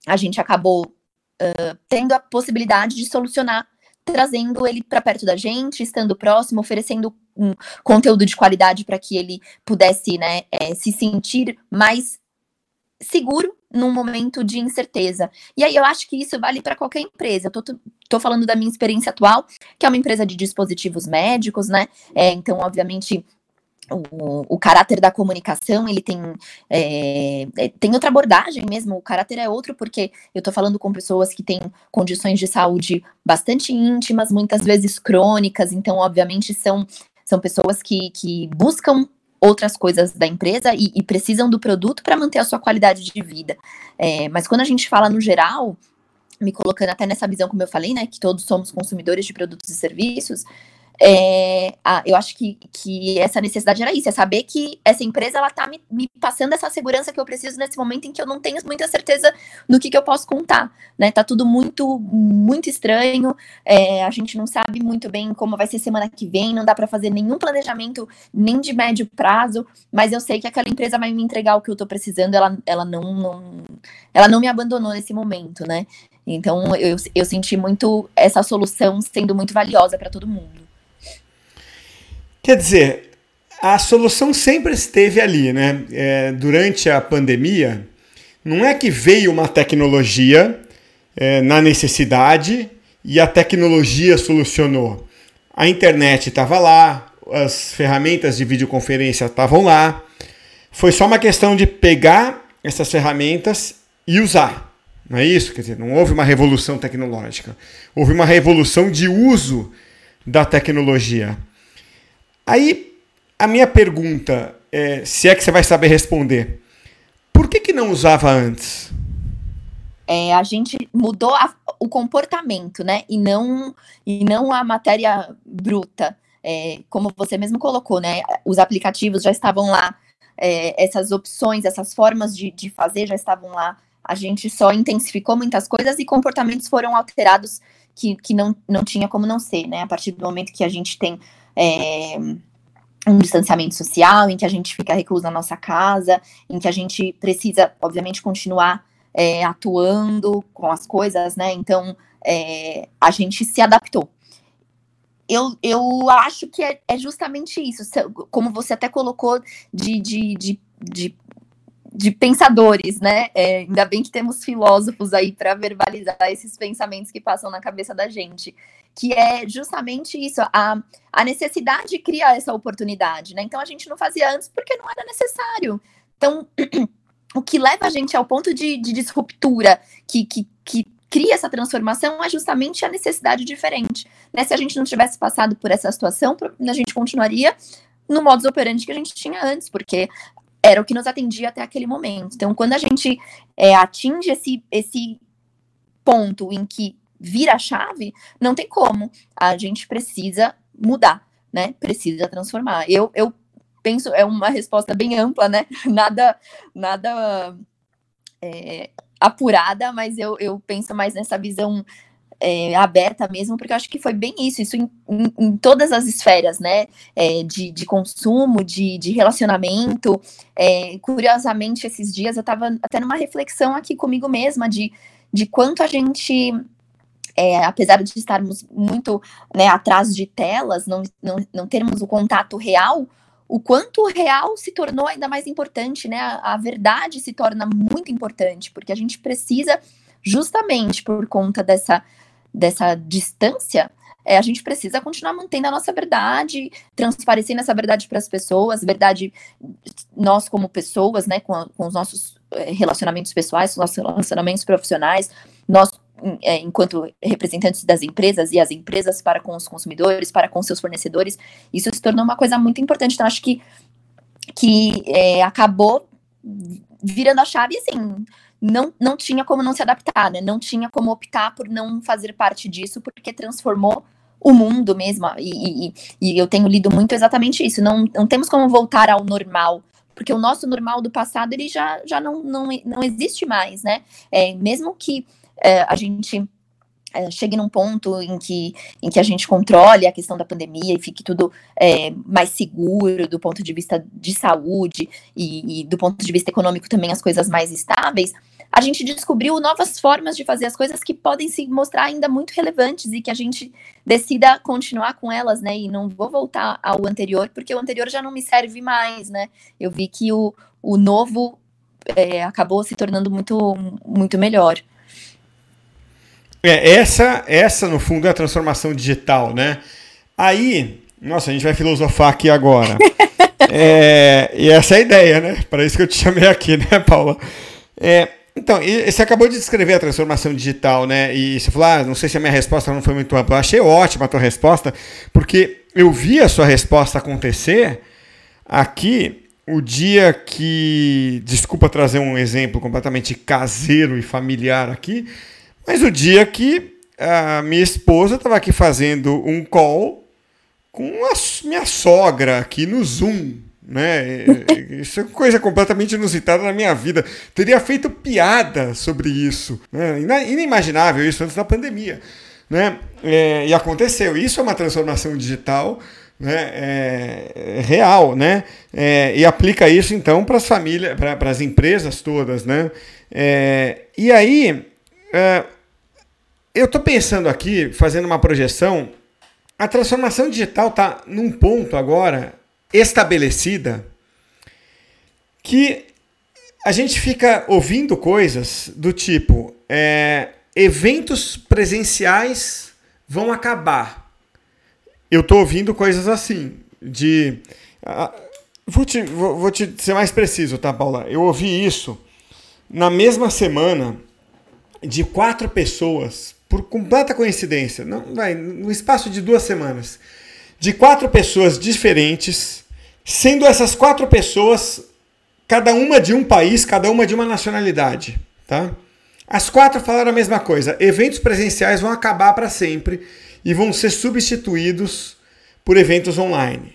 a 0.06 0.16
gente 0.16 0.40
acabou 0.40 0.86
uh, 0.86 1.78
tendo 1.88 2.12
a 2.12 2.18
possibilidade 2.18 2.96
de 2.96 3.04
solucionar 3.06 3.68
trazendo 4.04 4.66
ele 4.66 4.82
para 4.82 5.00
perto 5.00 5.24
da 5.24 5.36
gente, 5.36 5.82
estando 5.82 6.16
próximo, 6.16 6.60
oferecendo 6.60 7.14
um 7.36 7.54
conteúdo 7.82 8.26
de 8.26 8.36
qualidade 8.36 8.84
para 8.84 8.98
que 8.98 9.16
ele 9.16 9.40
pudesse 9.64 10.18
né, 10.18 10.42
é, 10.50 10.74
se 10.74 10.92
sentir 10.92 11.56
mais 11.70 12.18
seguro 13.00 13.54
num 13.72 13.92
momento 13.92 14.42
de 14.44 14.58
incerteza. 14.58 15.30
E 15.56 15.64
aí 15.64 15.74
eu 15.74 15.84
acho 15.84 16.08
que 16.08 16.20
isso 16.20 16.38
vale 16.38 16.60
para 16.60 16.76
qualquer 16.76 17.00
empresa. 17.00 17.48
Eu 17.48 17.62
tô, 17.62 17.62
tô 18.08 18.20
falando 18.20 18.44
da 18.44 18.56
minha 18.56 18.70
experiência 18.70 19.10
atual, 19.10 19.46
que 19.78 19.86
é 19.86 19.88
uma 19.88 19.96
empresa 19.96 20.26
de 20.26 20.36
dispositivos 20.36 21.06
médicos, 21.06 21.68
né? 21.68 21.86
É, 22.14 22.30
então, 22.32 22.58
obviamente, 22.58 23.24
o, 23.90 24.54
o, 24.54 24.58
caráter 24.58 25.00
da 25.00 25.10
comunicação, 25.10 25.88
ele 25.88 26.00
tem, 26.00 26.20
é, 26.68 27.42
é, 27.56 27.68
tem 27.68 27.92
outra 27.92 28.08
abordagem 28.08 28.64
mesmo, 28.68 28.96
o 28.96 29.02
caráter 29.02 29.38
é 29.38 29.48
outro, 29.48 29.74
porque 29.74 30.12
eu 30.34 30.38
estou 30.38 30.52
falando 30.52 30.78
com 30.78 30.92
pessoas 30.92 31.34
que 31.34 31.42
têm 31.42 31.60
condições 31.90 32.38
de 32.38 32.46
saúde 32.46 33.02
bastante 33.24 33.72
íntimas, 33.72 34.30
muitas 34.30 34.62
vezes 34.62 34.98
crônicas, 34.98 35.72
então, 35.72 35.96
obviamente, 35.96 36.54
são, 36.54 36.86
são 37.24 37.40
pessoas 37.40 37.82
que, 37.82 38.10
que 38.10 38.48
buscam 38.54 39.08
outras 39.40 39.76
coisas 39.76 40.12
da 40.12 40.26
empresa 40.26 40.74
e, 40.74 40.92
e 40.94 41.02
precisam 41.02 41.48
do 41.48 41.58
produto 41.58 42.02
para 42.02 42.16
manter 42.16 42.38
a 42.38 42.44
sua 42.44 42.58
qualidade 42.58 43.02
de 43.02 43.22
vida. 43.22 43.56
É, 43.98 44.28
mas 44.28 44.46
quando 44.46 44.60
a 44.60 44.64
gente 44.64 44.88
fala 44.88 45.08
no 45.08 45.20
geral, 45.20 45.76
me 46.40 46.52
colocando 46.52 46.90
até 46.90 47.06
nessa 47.06 47.26
visão, 47.26 47.48
como 47.48 47.62
eu 47.62 47.68
falei, 47.68 47.94
né, 47.94 48.06
que 48.06 48.20
todos 48.20 48.44
somos 48.44 48.70
consumidores 48.70 49.24
de 49.24 49.32
produtos 49.32 49.70
e 49.70 49.74
serviços, 49.74 50.44
é, 51.02 51.74
ah, 51.82 52.02
eu 52.04 52.14
acho 52.14 52.36
que, 52.36 52.58
que 52.70 53.18
essa 53.18 53.40
necessidade 53.40 53.82
era 53.82 53.90
isso, 53.90 54.06
é 54.06 54.12
saber 54.12 54.42
que 54.42 54.78
essa 54.84 55.02
empresa 55.02 55.38
ela 55.38 55.48
tá 55.48 55.66
me, 55.66 55.80
me, 55.90 56.06
passando 56.20 56.52
essa 56.52 56.68
segurança 56.68 57.10
que 57.10 57.18
eu 57.18 57.24
preciso 57.24 57.56
nesse 57.56 57.78
momento 57.78 58.04
em 58.04 58.12
que 58.12 58.20
eu 58.20 58.26
não 58.26 58.38
tenho 58.38 58.58
muita 58.66 58.86
certeza 58.86 59.32
no 59.66 59.80
que, 59.80 59.88
que 59.88 59.96
eu 59.96 60.02
posso 60.02 60.26
contar, 60.26 60.70
né? 60.98 61.10
Tá 61.10 61.24
tudo 61.24 61.46
muito, 61.46 61.98
muito 61.98 62.68
estranho, 62.68 63.34
é, 63.64 64.04
a 64.04 64.10
gente 64.10 64.36
não 64.36 64.46
sabe 64.46 64.82
muito 64.82 65.08
bem 65.08 65.32
como 65.32 65.56
vai 65.56 65.66
ser 65.66 65.78
semana 65.78 66.06
que 66.06 66.26
vem, 66.26 66.54
não 66.54 66.66
dá 66.66 66.74
para 66.74 66.86
fazer 66.86 67.08
nenhum 67.08 67.38
planejamento, 67.38 68.06
nem 68.32 68.60
de 68.60 68.74
médio 68.74 69.06
prazo, 69.06 69.66
mas 69.90 70.12
eu 70.12 70.20
sei 70.20 70.38
que 70.38 70.46
aquela 70.46 70.68
empresa 70.68 70.98
vai 70.98 71.14
me 71.14 71.22
entregar 71.22 71.56
o 71.56 71.62
que 71.62 71.70
eu 71.70 71.76
tô 71.76 71.86
precisando, 71.86 72.34
ela, 72.34 72.58
ela 72.66 72.84
não, 72.84 73.14
não 73.14 73.64
ela 74.12 74.28
não 74.28 74.38
me 74.38 74.48
abandonou 74.48 74.92
nesse 74.92 75.14
momento, 75.14 75.66
né? 75.66 75.86
Então 76.26 76.76
eu, 76.76 76.96
eu 77.14 77.24
senti 77.24 77.56
muito 77.56 78.10
essa 78.14 78.42
solução 78.42 79.00
sendo 79.00 79.34
muito 79.34 79.54
valiosa 79.54 79.96
para 79.96 80.10
todo 80.10 80.26
mundo. 80.26 80.69
Quer 82.42 82.56
dizer, 82.56 83.10
a 83.60 83.78
solução 83.78 84.32
sempre 84.32 84.72
esteve 84.72 85.20
ali, 85.20 85.52
né? 85.52 85.84
É, 85.92 86.32
durante 86.32 86.88
a 86.88 87.00
pandemia, 87.00 87.86
não 88.44 88.64
é 88.64 88.72
que 88.74 88.90
veio 88.90 89.30
uma 89.30 89.46
tecnologia 89.46 90.58
é, 91.16 91.42
na 91.42 91.60
necessidade 91.60 92.70
e 93.04 93.20
a 93.20 93.26
tecnologia 93.26 94.16
solucionou. 94.16 95.06
A 95.54 95.68
internet 95.68 96.28
estava 96.28 96.58
lá, 96.58 97.12
as 97.30 97.72
ferramentas 97.74 98.38
de 98.38 98.44
videoconferência 98.44 99.26
estavam 99.26 99.62
lá. 99.62 100.02
Foi 100.72 100.92
só 100.92 101.06
uma 101.06 101.18
questão 101.18 101.54
de 101.54 101.66
pegar 101.66 102.48
essas 102.64 102.90
ferramentas 102.90 103.74
e 104.06 104.20
usar. 104.20 104.74
Não 105.08 105.18
é 105.18 105.24
isso? 105.24 105.52
Quer 105.52 105.62
dizer, 105.62 105.78
não 105.78 105.92
houve 105.92 106.12
uma 106.12 106.24
revolução 106.24 106.78
tecnológica. 106.78 107.56
Houve 107.94 108.12
uma 108.12 108.24
revolução 108.24 108.90
de 108.90 109.08
uso 109.08 109.72
da 110.24 110.44
tecnologia. 110.44 111.36
Aí 112.50 112.96
a 113.38 113.46
minha 113.46 113.64
pergunta, 113.64 114.56
é, 114.72 115.04
se 115.04 115.28
é 115.28 115.36
que 115.36 115.44
você 115.44 115.52
vai 115.52 115.62
saber 115.62 115.86
responder, 115.86 116.60
por 117.32 117.48
que, 117.48 117.60
que 117.60 117.72
não 117.72 117.92
usava 117.92 118.28
antes? 118.28 118.90
É, 120.04 120.34
a 120.34 120.42
gente 120.42 120.76
mudou 120.92 121.32
a, 121.32 121.54
o 121.78 121.88
comportamento, 121.88 122.82
né? 122.82 123.04
E 123.08 123.16
não, 123.16 123.72
e 124.04 124.24
não 124.24 124.52
a 124.52 124.64
matéria 124.64 125.32
bruta. 125.46 126.18
É, 126.42 126.80
como 126.90 127.12
você 127.16 127.38
mesmo 127.38 127.56
colocou, 127.56 128.00
né? 128.00 128.20
Os 128.44 128.58
aplicativos 128.58 129.22
já 129.22 129.30
estavam 129.30 129.70
lá, 129.70 129.94
é, 130.36 130.82
essas 130.82 131.12
opções, 131.12 131.64
essas 131.64 131.94
formas 131.94 132.36
de, 132.36 132.50
de 132.50 132.68
fazer 132.68 133.06
já 133.06 133.14
estavam 133.14 133.50
lá. 133.50 133.76
A 134.02 134.16
gente 134.16 134.50
só 134.50 134.72
intensificou 134.72 135.36
muitas 135.36 135.68
coisas 135.68 136.00
e 136.00 136.04
comportamentos 136.04 136.66
foram 136.66 136.96
alterados 136.96 137.60
que, 137.94 138.16
que 138.16 138.34
não, 138.34 138.56
não 138.66 138.82
tinha 138.82 139.06
como 139.06 139.24
não 139.24 139.38
ser, 139.38 139.68
né? 139.68 139.82
A 139.82 139.86
partir 139.86 140.10
do 140.10 140.24
momento 140.24 140.52
que 140.52 140.64
a 140.64 140.68
gente 140.68 140.98
tem 140.98 141.20
é, 141.56 142.16
um 143.06 143.18
distanciamento 143.18 143.74
social, 143.74 144.28
em 144.28 144.36
que 144.36 144.44
a 144.44 144.48
gente 144.48 144.74
fica 144.74 144.94
recluso 144.94 145.24
na 145.24 145.30
nossa 145.30 145.56
casa, 145.56 146.20
em 146.48 146.58
que 146.58 146.68
a 146.68 146.72
gente 146.72 147.14
precisa, 147.20 147.72
obviamente, 147.80 148.22
continuar 148.22 148.84
é, 149.14 149.44
atuando 149.44 150.42
com 150.52 150.70
as 150.70 150.86
coisas, 150.86 151.36
né? 151.36 151.52
Então, 151.52 151.96
é, 152.24 152.88
a 153.00 153.10
gente 153.10 153.44
se 153.44 153.60
adaptou. 153.60 154.08
Eu, 155.28 155.56
eu 155.62 156.10
acho 156.10 156.48
que 156.48 156.62
é, 156.62 156.80
é, 156.88 156.98
justamente 156.98 157.60
isso, 157.60 157.82
como 158.30 158.50
você 158.50 158.74
até 158.74 158.88
colocou, 158.88 159.40
de, 159.72 160.00
de, 160.00 160.34
de, 160.34 160.60
de 160.80 161.16
de 161.92 162.12
pensadores, 162.12 163.00
né? 163.00 163.28
É, 163.34 163.58
ainda 163.58 163.84
bem 163.84 164.02
que 164.02 164.10
temos 164.10 164.44
filósofos 164.44 165.12
aí 165.12 165.32
para 165.32 165.54
verbalizar 165.54 166.16
esses 166.30 166.56
pensamentos 166.56 167.10
que 167.10 167.20
passam 167.20 167.50
na 167.50 167.60
cabeça 167.60 167.94
da 167.94 168.08
gente, 168.08 168.54
que 168.94 169.12
é 169.12 169.48
justamente 169.48 170.18
isso, 170.18 170.40
a, 170.52 170.82
a 171.12 171.24
necessidade 171.24 171.98
cria 171.98 172.36
essa 172.36 172.52
oportunidade, 172.52 173.34
né? 173.34 173.42
Então 173.42 173.60
a 173.60 173.64
gente 173.64 173.88
não 173.88 173.96
fazia 173.96 174.34
antes 174.34 174.48
porque 174.48 174.76
não 174.76 174.90
era 174.90 175.04
necessário. 175.04 175.80
Então, 176.16 176.46
o 177.34 177.42
que 177.42 177.58
leva 177.58 177.86
a 177.86 177.90
gente 177.90 178.16
ao 178.16 178.24
ponto 178.24 178.52
de, 178.52 178.76
de 178.76 178.92
disruptura, 178.92 179.80
que, 180.06 180.24
que, 180.24 180.46
que 180.64 180.84
cria 181.08 181.34
essa 181.34 181.48
transformação, 181.48 182.22
é 182.22 182.28
justamente 182.28 182.84
a 182.84 182.88
necessidade 182.88 183.44
diferente. 183.44 184.06
Né? 184.32 184.44
Se 184.44 184.54
a 184.54 184.56
gente 184.56 184.76
não 184.76 184.84
tivesse 184.84 185.18
passado 185.18 185.56
por 185.56 185.70
essa 185.70 185.90
situação, 185.90 186.36
a 186.68 186.72
gente 186.72 186.94
continuaria 186.94 187.56
no 188.08 188.22
modus 188.22 188.44
operandi 188.44 188.84
que 188.84 188.92
a 188.92 188.94
gente 188.94 189.14
tinha 189.14 189.44
antes, 189.44 189.68
porque 189.68 190.08
era 190.62 190.80
o 190.80 190.84
que 190.84 190.94
nos 190.94 191.06
atendia 191.06 191.48
até 191.48 191.62
aquele 191.62 191.86
momento. 191.86 192.34
Então, 192.34 192.54
quando 192.54 192.74
a 192.74 192.78
gente 192.78 193.18
é, 193.56 193.74
atinge 193.74 194.30
esse, 194.30 194.62
esse 194.70 195.18
ponto 196.04 196.52
em 196.52 196.66
que 196.66 196.96
vira 197.20 197.54
a 197.54 197.58
chave, 197.58 198.14
não 198.40 198.54
tem 198.54 198.66
como. 198.66 199.10
A 199.36 199.56
gente 199.56 199.86
precisa 199.86 200.54
mudar, 200.76 201.26
né? 201.52 201.74
Precisa 201.78 202.26
transformar. 202.26 202.88
Eu, 202.88 203.10
eu 203.14 203.32
penso, 203.82 204.08
é 204.14 204.24
uma 204.24 204.48
resposta 204.48 204.94
bem 204.94 205.18
ampla, 205.18 205.48
né? 205.48 205.66
Nada, 205.84 206.36
nada 206.74 207.56
é, 208.40 208.90
apurada, 209.20 209.92
mas 209.92 210.16
eu, 210.16 210.36
eu 210.38 210.58
penso 210.66 210.94
mais 210.94 211.14
nessa 211.14 211.36
visão 211.36 211.84
é, 212.40 212.74
aberta 212.74 213.28
mesmo, 213.28 213.56
porque 213.56 213.70
eu 213.70 213.76
acho 213.76 213.90
que 213.90 213.98
foi 213.98 214.14
bem 214.14 214.34
isso, 214.38 214.62
isso 214.62 214.74
em, 214.74 214.90
em, 215.06 215.32
em 215.38 215.56
todas 215.58 215.92
as 215.92 216.06
esferas, 216.06 216.58
né? 216.58 216.86
É, 217.14 217.42
de, 217.42 217.70
de 217.70 217.84
consumo, 217.84 218.64
de, 218.64 218.96
de 218.96 219.12
relacionamento. 219.12 220.20
É, 220.56 220.98
curiosamente, 221.00 221.86
esses 221.86 222.14
dias 222.14 222.36
eu 222.36 222.40
estava 222.40 222.78
até 222.82 222.98
numa 222.98 223.16
reflexão 223.16 223.74
aqui 223.74 223.94
comigo 223.94 224.26
mesma 224.26 224.68
de, 224.68 224.90
de 225.30 225.46
quanto 225.46 225.82
a 225.82 225.86
gente. 225.86 226.52
É, 227.36 227.64
apesar 227.64 228.02
de 228.02 228.18
estarmos 228.18 228.64
muito 228.70 229.20
né, 229.54 229.68
atrás 229.68 230.14
de 230.14 230.26
telas, 230.26 230.86
não, 230.86 231.02
não, 231.22 231.36
não 231.52 231.66
termos 231.66 232.02
o 232.02 232.06
contato 232.06 232.56
real, 232.56 233.06
o 233.48 233.58
quanto 233.58 234.02
o 234.02 234.08
real 234.08 234.56
se 234.56 234.72
tornou 234.72 235.06
ainda 235.06 235.28
mais 235.28 235.46
importante, 235.46 236.06
né? 236.08 236.20
A, 236.20 236.54
a, 236.54 236.56
verdade 236.56 237.20
se 237.20 237.32
torna 237.32 237.66
muito 237.66 238.10
importante, 238.12 238.70
porque 238.70 238.92
a 238.92 238.96
gente 238.96 239.18
precisa, 239.18 239.80
justamente 240.22 241.02
por 241.02 241.26
conta 241.26 241.62
dessa 241.62 242.02
dessa 242.52 242.96
distância, 242.96 243.90
é, 244.24 244.36
a 244.36 244.42
gente 244.42 244.62
precisa 244.62 245.00
continuar 245.00 245.32
mantendo 245.32 245.68
a 245.68 245.70
nossa 245.70 245.92
verdade, 245.92 246.70
transparecendo 246.94 247.60
essa 247.60 247.74
verdade 247.74 248.06
para 248.08 248.18
as 248.18 248.28
pessoas, 248.28 248.82
verdade 248.82 249.32
nós 250.16 250.48
como 250.48 250.68
pessoas, 250.68 251.26
né, 251.26 251.40
com, 251.40 251.54
a, 251.54 251.68
com 251.76 251.86
os 251.86 251.94
nossos 251.94 252.36
é, 252.50 252.70
relacionamentos 252.70 253.32
pessoais, 253.32 253.72
os 253.72 253.76
nossos 253.76 253.96
relacionamentos 253.96 254.64
profissionais, 254.64 255.30
enquanto 256.42 257.12
representantes 257.22 257.84
das 257.84 258.02
empresas 258.02 258.52
e 258.52 258.60
as 258.60 258.70
empresas 258.70 259.22
para 259.22 259.40
com 259.40 259.54
os 259.54 259.66
consumidores, 259.66 260.30
para 260.30 260.48
com 260.48 260.62
seus 260.62 260.80
fornecedores, 260.80 261.38
isso 261.72 261.90
se 261.92 262.00
tornou 262.00 262.24
uma 262.24 262.36
coisa 262.36 262.58
muito 262.58 262.80
importante. 262.80 263.14
Então, 263.14 263.26
acho 263.26 263.42
que, 263.42 263.60
que 264.54 265.02
é, 265.06 265.42
acabou 265.42 266.08
virando 267.02 267.40
a 267.40 267.44
chave, 267.44 267.76
assim, 267.78 268.24
não, 268.60 268.92
não 269.00 269.16
tinha 269.16 269.44
como 269.44 269.62
não 269.62 269.72
se 269.72 269.82
adaptar, 269.82 270.30
né? 270.30 270.40
Não 270.40 270.58
tinha 270.58 270.88
como 270.90 271.10
optar 271.10 271.54
por 271.54 271.68
não 271.68 272.02
fazer 272.02 272.34
parte 272.34 272.68
disso, 272.68 273.00
porque 273.00 273.32
transformou 273.32 274.04
o 274.40 274.52
mundo 274.52 274.94
mesmo. 274.94 275.26
E, 275.38 275.88
e, 275.88 275.94
e 276.20 276.38
eu 276.38 276.46
tenho 276.46 276.68
lido 276.68 276.90
muito 276.90 277.12
exatamente 277.12 277.64
isso. 277.64 277.82
Não, 277.82 278.04
não 278.14 278.26
temos 278.26 278.48
como 278.48 278.68
voltar 278.68 279.08
ao 279.08 279.24
normal, 279.24 279.82
porque 280.14 280.32
o 280.32 280.38
nosso 280.38 280.66
normal 280.66 281.00
do 281.00 281.10
passado 281.10 281.52
ele 281.52 281.68
já, 281.68 282.00
já 282.04 282.20
não, 282.20 282.42
não, 282.42 282.68
não 282.84 283.02
existe 283.02 283.46
mais, 283.46 283.82
né? 283.82 284.02
É, 284.30 284.54
mesmo 284.54 284.94
que 284.94 285.26
é, 285.62 285.82
a 285.82 285.94
gente 285.94 286.48
é, 287.12 287.30
chegue 287.30 287.56
num 287.56 287.68
ponto 287.68 288.20
em 288.20 288.38
que, 288.38 288.72
em 289.02 289.10
que 289.10 289.18
a 289.18 289.22
gente 289.22 289.46
controle 289.46 290.06
a 290.06 290.12
questão 290.12 290.36
da 290.36 290.44
pandemia 290.44 290.94
e 290.94 291.02
fique 291.02 291.22
tudo 291.22 291.52
é, 291.78 292.12
mais 292.24 292.50
seguro 292.50 293.26
do 293.26 293.38
ponto 293.38 293.62
de 293.62 293.72
vista 293.72 294.04
de 294.12 294.32
saúde 294.32 295.08
e, 295.36 295.80
e, 295.80 295.84
do 295.84 295.98
ponto 295.98 296.24
de 296.24 296.32
vista 296.32 296.50
econômico 296.50 296.88
também 296.88 297.10
as 297.10 297.20
coisas 297.20 297.48
mais 297.48 297.72
estáveis, 297.72 298.32
a 298.72 298.80
gente 298.80 299.02
descobriu 299.02 299.58
novas 299.58 299.98
formas 299.98 300.36
de 300.36 300.44
fazer 300.44 300.66
as 300.66 300.76
coisas 300.76 301.02
que 301.02 301.12
podem 301.12 301.48
se 301.48 301.66
mostrar 301.66 302.04
ainda 302.04 302.28
muito 302.28 302.52
relevantes 302.52 303.12
e 303.12 303.20
que 303.20 303.30
a 303.30 303.34
gente 303.34 303.72
decida 304.06 304.60
continuar 304.60 305.14
com 305.14 305.32
elas, 305.32 305.60
né? 305.60 305.76
E 305.76 305.88
não 305.88 306.08
vou 306.08 306.30
voltar 306.30 306.78
ao 306.80 307.04
anterior, 307.04 307.50
porque 307.52 307.74
o 307.74 307.78
anterior 307.80 308.08
já 308.08 308.22
não 308.22 308.30
me 308.30 308.40
serve 308.40 308.80
mais, 308.80 309.28
né? 309.28 309.48
Eu 309.78 309.90
vi 309.90 310.06
que 310.06 310.32
o, 310.32 310.54
o 310.80 310.96
novo 310.96 311.58
é, 312.14 312.44
acabou 312.44 312.84
se 312.84 312.94
tornando 312.94 313.28
muito, 313.28 313.74
muito 314.06 314.38
melhor. 314.38 314.80
É, 316.62 316.90
essa, 316.90 317.44
essa, 317.46 317.88
no 317.88 317.98
fundo, 317.98 318.26
é 318.26 318.30
a 318.30 318.34
transformação 318.34 318.94
digital, 318.94 319.54
né? 319.54 319.78
Aí, 320.36 321.00
nossa, 321.20 321.50
a 321.50 321.52
gente 321.52 321.62
vai 321.62 321.74
filosofar 321.74 322.28
aqui 322.28 322.50
agora. 322.50 322.98
é, 323.70 324.50
e 324.54 324.70
essa 324.70 324.94
é 324.94 324.98
a 324.98 325.00
ideia, 325.00 325.40
né? 325.40 325.64
Para 325.68 325.84
isso 325.84 325.96
que 325.96 326.02
eu 326.02 326.06
te 326.06 326.16
chamei 326.16 326.46
aqui, 326.46 326.76
né, 326.76 327.00
Paula? 327.06 327.36
É, 327.98 328.28
então, 328.54 328.78
você 329.06 329.22
acabou 329.22 329.48
de 329.48 329.56
descrever 329.56 329.94
a 329.94 329.98
transformação 329.98 330.52
digital, 330.52 331.06
né? 331.06 331.34
E 331.34 331.58
você 331.58 331.70
falou, 331.70 331.88
ah, 331.88 332.04
não 332.04 332.14
sei 332.14 332.28
se 332.28 332.36
a 332.36 332.40
minha 332.40 332.52
resposta 332.52 332.92
não 332.92 333.00
foi 333.00 333.14
muito 333.14 333.34
ampla. 333.36 333.56
Eu 333.56 333.60
achei 333.60 333.80
ótima 333.80 334.26
a 334.26 334.28
tua 334.28 334.40
resposta, 334.40 334.92
porque 335.32 335.82
eu 335.94 336.10
vi 336.12 336.40
a 336.40 336.48
sua 336.48 336.66
resposta 336.66 337.18
acontecer 337.18 338.00
aqui 338.66 339.46
o 339.66 339.80
dia 339.80 340.32
que. 340.32 341.42
Desculpa 341.44 341.88
trazer 341.88 342.18
um 342.18 342.36
exemplo 342.36 342.80
completamente 342.80 343.34
caseiro 343.34 344.18
e 344.18 344.22
familiar 344.22 344.90
aqui, 344.90 345.26
mas 345.90 346.04
o 346.04 346.10
dia 346.10 346.46
que 346.46 346.98
a 347.18 347.62
minha 347.62 347.82
esposa 347.82 348.36
estava 348.36 348.54
aqui 348.54 348.70
fazendo 348.70 349.44
um 349.44 349.64
call 349.64 350.24
com 350.92 351.04
a 351.24 351.32
minha 351.66 351.84
sogra 351.84 352.60
aqui 352.60 352.86
no 352.86 353.04
Zoom. 353.04 353.54
Né? 353.82 354.44
Isso 355.02 355.18
é 355.18 355.24
coisa 355.24 355.58
completamente 355.58 356.14
inusitada 356.14 356.62
na 356.62 356.72
minha 356.72 356.94
vida. 356.94 357.24
Teria 357.52 357.80
feito 357.80 358.08
piada 358.08 358.94
sobre 358.94 359.30
isso. 359.30 359.80
Né? 359.90 360.20
Inimaginável 360.48 361.28
isso 361.28 361.42
antes 361.42 361.56
da 361.56 361.64
pandemia. 361.64 362.20
Né? 362.70 363.00
É, 363.24 363.66
e 363.66 363.74
aconteceu. 363.74 364.36
Isso 364.36 364.60
é 364.60 364.62
uma 364.62 364.76
transformação 364.76 365.36
digital 365.36 365.98
né? 366.38 366.70
É, 366.72 367.52
é 367.78 367.80
real. 367.80 368.36
Né? 368.36 368.62
É, 368.94 369.32
e 369.34 369.44
aplica 369.44 369.88
isso 369.88 370.14
então 370.14 370.44
para 370.44 370.58
as 370.58 370.66
famílias, 370.68 371.18
para 371.18 371.50
as 371.50 371.60
empresas 371.60 372.20
todas. 372.20 372.64
Né? 372.64 372.92
É, 373.28 374.02
e 374.16 374.30
aí 374.30 374.86
eu 376.74 376.84
estou 376.84 377.00
pensando 377.00 377.48
aqui, 377.48 377.92
fazendo 377.92 378.26
uma 378.26 378.38
projeção, 378.38 379.10
a 379.78 379.88
transformação 379.88 380.48
digital 380.48 380.88
está 380.88 381.22
num 381.26 381.50
ponto 381.50 381.96
agora 381.96 382.54
estabelecida 382.92 384.06
que 385.62 386.06
a 386.84 386.92
gente 386.92 387.20
fica 387.20 387.64
ouvindo 387.68 388.16
coisas 388.16 388.90
do 388.94 389.12
tipo 389.12 389.74
é, 389.88 390.50
eventos 390.74 391.56
presenciais 391.56 392.92
vão 393.28 393.52
acabar. 393.52 394.30
Eu 395.30 395.40
estou 395.42 395.58
ouvindo 395.58 395.94
coisas 395.94 396.26
assim, 396.26 396.78
de. 397.00 397.58
Vou, 398.86 399.04
te, 399.04 399.22
vou, 399.22 399.56
vou 399.56 399.70
te 399.70 399.94
ser 399.98 400.14
mais 400.14 400.30
preciso, 400.30 400.78
tá, 400.78 400.92
Paula? 400.92 401.26
Eu 401.28 401.42
ouvi 401.42 401.84
isso 401.84 402.18
na 402.88 403.08
mesma 403.10 403.50
semana 403.50 404.16
de 405.02 405.22
quatro 405.22 405.68
pessoas 405.68 406.56
por 406.70 406.84
completa 406.84 407.34
coincidência, 407.34 408.04
não, 408.04 408.32
vai, 408.32 408.54
no 408.54 408.92
espaço 408.92 409.28
de 409.28 409.40
duas 409.40 409.64
semanas, 409.64 410.20
de 410.78 410.92
quatro 410.92 411.28
pessoas 411.28 411.76
diferentes, 411.76 412.84
sendo 413.24 413.66
essas 413.66 413.96
quatro 413.96 414.24
pessoas 414.28 415.02
cada 415.66 415.92
uma 415.92 416.20
de 416.20 416.32
um 416.32 416.44
país, 416.44 416.84
cada 416.84 417.10
uma 417.10 417.26
de 417.26 417.34
uma 417.34 417.44
nacionalidade, 417.44 418.40
tá? 418.68 418.92
As 419.48 419.68
quatro 419.68 420.00
falaram 420.00 420.30
a 420.30 420.34
mesma 420.34 420.60
coisa. 420.60 420.96
Eventos 421.00 421.40
presenciais 421.40 422.00
vão 422.00 422.12
acabar 422.12 422.52
para 422.52 422.70
sempre 422.70 423.26
e 423.64 423.74
vão 423.74 423.92
ser 423.92 424.10
substituídos 424.10 425.36
por 425.84 425.96
eventos 425.96 426.38
online. 426.38 426.92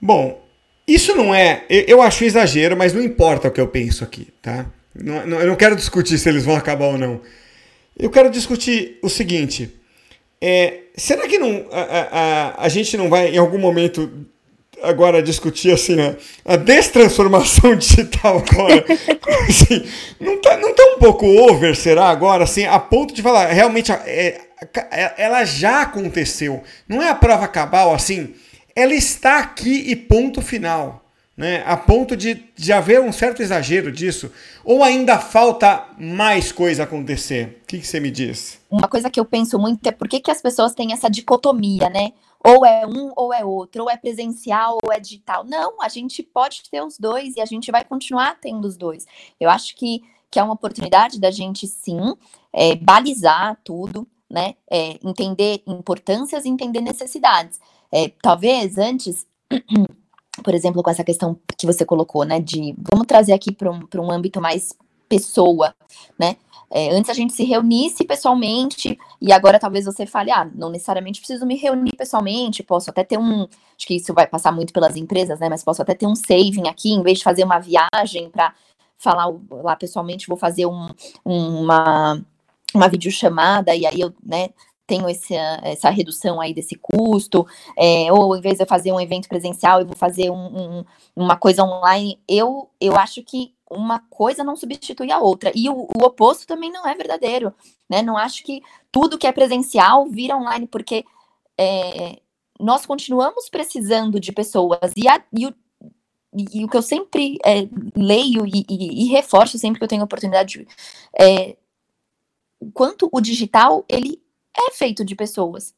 Bom, 0.00 0.44
isso 0.86 1.14
não 1.14 1.32
é. 1.32 1.64
Eu 1.68 2.02
acho 2.02 2.24
exagero, 2.24 2.76
mas 2.76 2.92
não 2.92 3.00
importa 3.00 3.46
o 3.46 3.50
que 3.52 3.60
eu 3.60 3.68
penso 3.68 4.02
aqui, 4.02 4.28
tá? 4.42 4.66
eu 4.96 5.46
não 5.46 5.54
quero 5.54 5.76
discutir 5.76 6.18
se 6.18 6.28
eles 6.28 6.44
vão 6.44 6.56
acabar 6.56 6.86
ou 6.86 6.98
não. 6.98 7.20
Eu 7.98 8.10
quero 8.10 8.30
discutir 8.30 8.98
o 9.02 9.08
seguinte: 9.08 9.74
é, 10.40 10.82
será 10.96 11.26
que 11.26 11.38
não, 11.38 11.66
a, 11.72 11.80
a, 12.60 12.64
a 12.64 12.68
gente 12.68 12.96
não 12.96 13.08
vai 13.08 13.34
em 13.34 13.38
algum 13.38 13.58
momento 13.58 14.26
agora 14.82 15.20
discutir 15.20 15.72
assim 15.72 15.96
a, 16.00 16.14
a 16.44 16.56
destransformação 16.56 17.74
digital 17.76 18.38
agora? 18.38 18.84
assim, 19.48 19.84
não, 20.20 20.40
tá, 20.40 20.56
não 20.58 20.74
tá 20.74 20.84
um 20.94 20.98
pouco 20.98 21.26
over, 21.26 21.74
será 21.74 22.08
agora, 22.08 22.44
assim, 22.44 22.64
a 22.64 22.78
ponto 22.78 23.12
de 23.12 23.22
falar, 23.22 23.46
realmente 23.46 23.90
é, 23.90 24.40
é, 24.92 25.14
ela 25.18 25.44
já 25.44 25.82
aconteceu. 25.82 26.62
Não 26.88 27.02
é 27.02 27.08
a 27.08 27.14
prova 27.14 27.48
cabal, 27.48 27.92
assim, 27.92 28.34
ela 28.76 28.94
está 28.94 29.38
aqui 29.38 29.90
e 29.90 29.96
ponto 29.96 30.40
final 30.40 31.07
né, 31.38 31.62
a 31.64 31.76
ponto 31.76 32.16
de, 32.16 32.34
de 32.56 32.72
haver 32.72 33.00
um 33.00 33.12
certo 33.12 33.40
exagero 33.40 33.92
disso? 33.92 34.32
Ou 34.64 34.82
ainda 34.82 35.20
falta 35.20 35.86
mais 35.96 36.50
coisa 36.50 36.82
acontecer? 36.82 37.60
O 37.62 37.66
que, 37.66 37.78
que 37.78 37.86
você 37.86 38.00
me 38.00 38.10
diz? 38.10 38.60
Uma 38.68 38.88
coisa 38.88 39.08
que 39.08 39.20
eu 39.20 39.24
penso 39.24 39.56
muito 39.56 39.86
é 39.86 39.92
por 39.92 40.08
que, 40.08 40.18
que 40.18 40.32
as 40.32 40.42
pessoas 40.42 40.74
têm 40.74 40.92
essa 40.92 41.08
dicotomia, 41.08 41.88
né? 41.88 42.12
Ou 42.44 42.66
é 42.66 42.84
um 42.84 43.12
ou 43.14 43.32
é 43.32 43.44
outro, 43.44 43.84
ou 43.84 43.90
é 43.90 43.96
presencial 43.96 44.78
ou 44.82 44.92
é 44.92 44.98
digital. 44.98 45.44
Não, 45.44 45.80
a 45.80 45.88
gente 45.88 46.24
pode 46.24 46.62
ter 46.68 46.82
os 46.82 46.98
dois 46.98 47.36
e 47.36 47.40
a 47.40 47.46
gente 47.46 47.70
vai 47.70 47.84
continuar 47.84 48.36
tendo 48.40 48.66
os 48.66 48.76
dois. 48.76 49.06
Eu 49.38 49.48
acho 49.48 49.76
que, 49.76 50.02
que 50.28 50.40
é 50.40 50.42
uma 50.42 50.54
oportunidade 50.54 51.20
da 51.20 51.30
gente, 51.30 51.68
sim, 51.68 52.16
é, 52.52 52.74
balizar 52.74 53.56
tudo, 53.62 54.08
né? 54.28 54.56
É, 54.68 54.98
entender 55.04 55.62
importâncias 55.68 56.44
e 56.44 56.48
entender 56.48 56.80
necessidades. 56.80 57.60
É, 57.92 58.10
talvez 58.20 58.76
antes 58.76 59.24
por 60.42 60.54
exemplo, 60.54 60.82
com 60.82 60.90
essa 60.90 61.04
questão 61.04 61.38
que 61.56 61.66
você 61.66 61.84
colocou, 61.84 62.24
né, 62.24 62.40
de 62.40 62.74
vamos 62.92 63.06
trazer 63.06 63.32
aqui 63.32 63.52
para 63.52 63.70
um, 63.70 63.80
um 63.96 64.10
âmbito 64.10 64.40
mais 64.40 64.74
pessoa, 65.08 65.74
né? 66.18 66.36
É, 66.70 66.90
antes 66.90 67.10
a 67.10 67.14
gente 67.14 67.32
se 67.32 67.44
reunisse 67.44 68.04
pessoalmente, 68.04 68.98
e 69.20 69.32
agora 69.32 69.58
talvez 69.58 69.86
você 69.86 70.04
fale, 70.04 70.30
ah, 70.30 70.48
não 70.54 70.68
necessariamente 70.68 71.18
preciso 71.18 71.46
me 71.46 71.56
reunir 71.56 71.96
pessoalmente, 71.96 72.62
posso 72.62 72.90
até 72.90 73.02
ter 73.02 73.18
um. 73.18 73.42
Acho 73.42 73.86
que 73.86 73.94
isso 73.94 74.12
vai 74.12 74.26
passar 74.26 74.52
muito 74.52 74.72
pelas 74.72 74.94
empresas, 74.96 75.40
né? 75.40 75.48
Mas 75.48 75.64
posso 75.64 75.80
até 75.80 75.94
ter 75.94 76.06
um 76.06 76.14
saving 76.14 76.68
aqui, 76.68 76.90
em 76.90 77.02
vez 77.02 77.18
de 77.18 77.24
fazer 77.24 77.42
uma 77.44 77.58
viagem 77.58 78.28
para 78.30 78.52
falar 78.98 79.32
lá 79.50 79.76
pessoalmente, 79.76 80.26
vou 80.28 80.36
fazer 80.36 80.66
um, 80.66 80.88
uma, 81.24 82.22
uma 82.74 82.88
videochamada, 82.88 83.74
e 83.74 83.86
aí 83.86 84.00
eu, 84.00 84.12
né, 84.22 84.50
tenho 84.88 85.08
esse, 85.08 85.34
essa 85.34 85.90
redução 85.90 86.40
aí 86.40 86.54
desse 86.54 86.74
custo, 86.74 87.46
é, 87.76 88.10
ou 88.10 88.34
em 88.34 88.40
vez 88.40 88.56
de 88.56 88.62
eu 88.62 88.66
fazer 88.66 88.90
um 88.90 88.98
evento 88.98 89.28
presencial, 89.28 89.80
eu 89.80 89.86
vou 89.86 89.94
fazer 89.94 90.30
um, 90.30 90.78
um, 90.78 90.84
uma 91.14 91.36
coisa 91.36 91.62
online, 91.62 92.18
eu, 92.26 92.70
eu 92.80 92.96
acho 92.96 93.22
que 93.22 93.54
uma 93.70 94.00
coisa 94.08 94.42
não 94.42 94.56
substitui 94.56 95.12
a 95.12 95.18
outra. 95.18 95.52
E 95.54 95.68
o, 95.68 95.74
o, 95.74 96.04
oposto 96.04 96.46
também 96.46 96.72
não 96.72 96.86
é 96.88 96.94
verdadeiro, 96.94 97.52
né? 97.88 98.00
Não 98.00 98.16
acho 98.16 98.42
que 98.42 98.62
tudo 98.90 99.18
que 99.18 99.26
é 99.26 99.32
presencial 99.32 100.06
vira 100.06 100.34
online, 100.34 100.66
porque 100.66 101.04
é, 101.58 102.18
nós 102.58 102.86
continuamos 102.86 103.50
precisando 103.50 104.18
de 104.18 104.32
pessoas. 104.32 104.92
E, 104.96 105.06
a, 105.06 105.22
e, 105.30 105.46
o, 105.46 105.54
e 106.32 106.64
o 106.64 106.68
que 106.68 106.76
eu 106.78 106.82
sempre 106.82 107.36
é, 107.44 107.68
leio 107.94 108.46
e, 108.46 108.64
e, 108.66 109.04
e, 109.04 109.08
reforço 109.08 109.58
sempre 109.58 109.78
que 109.78 109.84
eu 109.84 109.88
tenho 109.88 110.02
oportunidade 110.02 110.66
é 111.20 111.58
quanto 112.72 113.06
o 113.12 113.20
digital 113.20 113.84
ele 113.86 114.18
é 114.58 114.70
feito 114.72 115.04
de 115.04 115.14
pessoas. 115.14 115.74